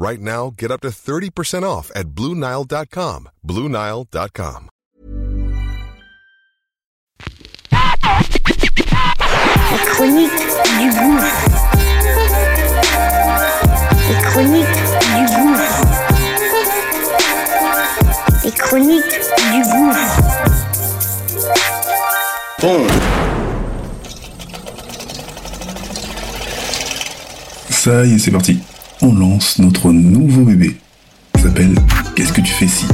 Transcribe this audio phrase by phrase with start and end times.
[0.00, 3.30] Right now, get up to 30% off at BlueNile.com.
[3.44, 4.68] BlueNile.com.
[9.72, 10.30] Les chroniques
[10.78, 11.34] du gouffre.
[14.08, 14.82] Les chroniques
[15.16, 15.82] du gouffre.
[18.44, 19.18] Les chroniques
[19.50, 20.14] du gouffre.
[27.70, 28.60] Ça y est, c'est parti.
[29.00, 30.76] On lance notre nouveau bébé.
[31.36, 31.74] Ça s'appelle
[32.16, 32.84] Qu'est-ce que tu fais si?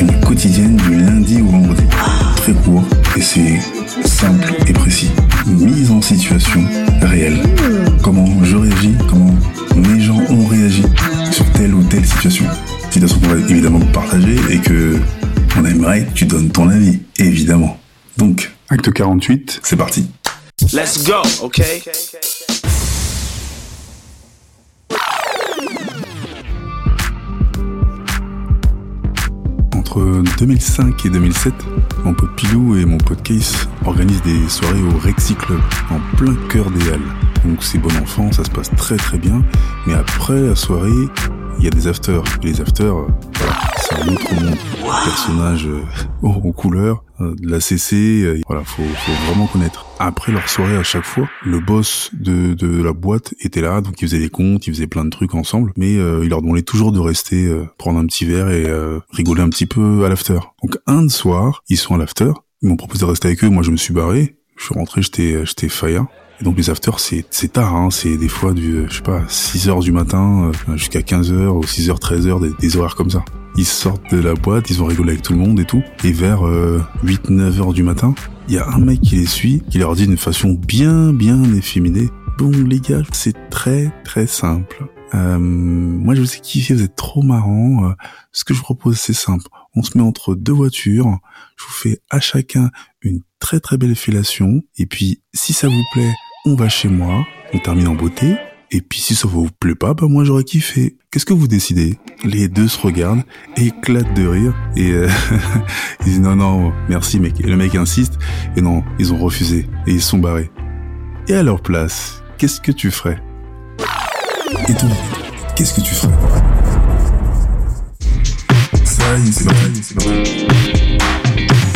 [0.00, 1.82] Une quotidienne du lundi au vendredi.
[2.36, 2.82] Très court
[3.14, 3.60] et c'est
[4.06, 5.10] simple et précis.
[5.46, 6.64] Mise en situation
[7.02, 7.38] réelle.
[8.02, 9.34] Comment je réagis, comment
[9.76, 10.82] mes gens ont réagi
[11.30, 12.46] sur telle ou telle situation?
[12.90, 14.98] Situation qu'on va évidemment partager et que
[15.58, 17.78] on aimerait que tu donnes ton avis, évidemment.
[18.16, 20.06] Donc, acte 48, c'est parti.
[20.72, 21.82] Let's go, okay?
[29.90, 31.52] Entre 2005 et 2007,
[32.04, 35.58] mon pote Pilou et mon pote Case organisent des soirées au Rexy Club,
[35.90, 37.00] en plein cœur des Halles.
[37.44, 39.42] Donc c'est bon enfant, ça se passe très très bien,
[39.88, 41.08] mais après la soirée,
[41.58, 42.22] il y a des afters.
[42.40, 44.56] Et les afters, euh, voilà, c'est un autre monde.
[45.04, 45.82] Personnages euh,
[46.22, 49.86] aux couleurs, euh, de la CC, euh, voilà, faut, faut vraiment connaître.
[49.98, 54.00] Après leur soirée à chaque fois, le boss de, de la boîte était là, donc
[54.00, 56.62] ils faisaient des comptes, ils faisaient plein de trucs ensemble, mais euh, il leur demandait
[56.62, 60.08] toujours de rester, euh, prendre un petit verre et euh, rigoler un petit peu à
[60.08, 60.38] l'after.
[60.62, 62.32] Donc un soir, ils sont à l'after,
[62.62, 65.02] ils m'ont proposé de rester avec eux, moi je me suis barré, je suis rentré,
[65.02, 66.06] j'étais j'étais fire.
[66.40, 69.02] Et donc les afters c'est c'est tard hein, c'est des fois du euh, je sais
[69.02, 72.76] pas 6 heures du matin euh, jusqu'à 15 heures ou 6 heures 13 heures des
[72.76, 73.24] horaires comme ça.
[73.60, 76.12] Ils sortent de la boîte, ils ont rigolé avec tout le monde et tout et
[76.12, 76.44] vers
[77.02, 78.14] 8 9 heures du matin,
[78.48, 81.44] il y a un mec qui les suit, qui leur dit d'une façon bien bien
[81.52, 84.86] efféminée "Bon les gars, c'est très très simple.
[85.12, 87.84] Euh, moi je vous ai kiffé, vous êtes trop marrants.
[87.84, 87.92] Euh,
[88.32, 89.44] ce que je vous propose c'est simple.
[89.74, 91.18] On se met entre deux voitures,
[91.58, 92.70] je vous fais à chacun
[93.02, 96.14] une très très belle fellation et puis si ça vous plaît,
[96.46, 98.36] on va chez moi, on termine en beauté,
[98.72, 100.96] et puis si ça vous plaît pas, bah moi j'aurais kiffé.
[101.10, 101.98] Qu'est-ce que vous décidez?
[102.22, 103.24] Les deux se regardent,
[103.56, 105.08] éclatent de rire, et euh,
[106.00, 107.40] ils disent non non, merci mec.
[107.40, 108.18] Et le mec insiste,
[108.56, 110.50] et non, ils ont refusé, et ils sont barrés.
[111.26, 113.20] Et à leur place, qu'est-ce que tu ferais?
[114.68, 114.88] Et toi,
[115.56, 116.12] qu'est-ce que tu ferais?
[118.84, 120.46] Ça y est, c'est parti, c'est parti.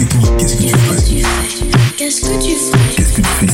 [0.00, 1.24] Et toi, qu'est-ce que tu ferais?
[1.96, 3.53] Qu'est-ce que tu fais Qu'est-ce que tu fais?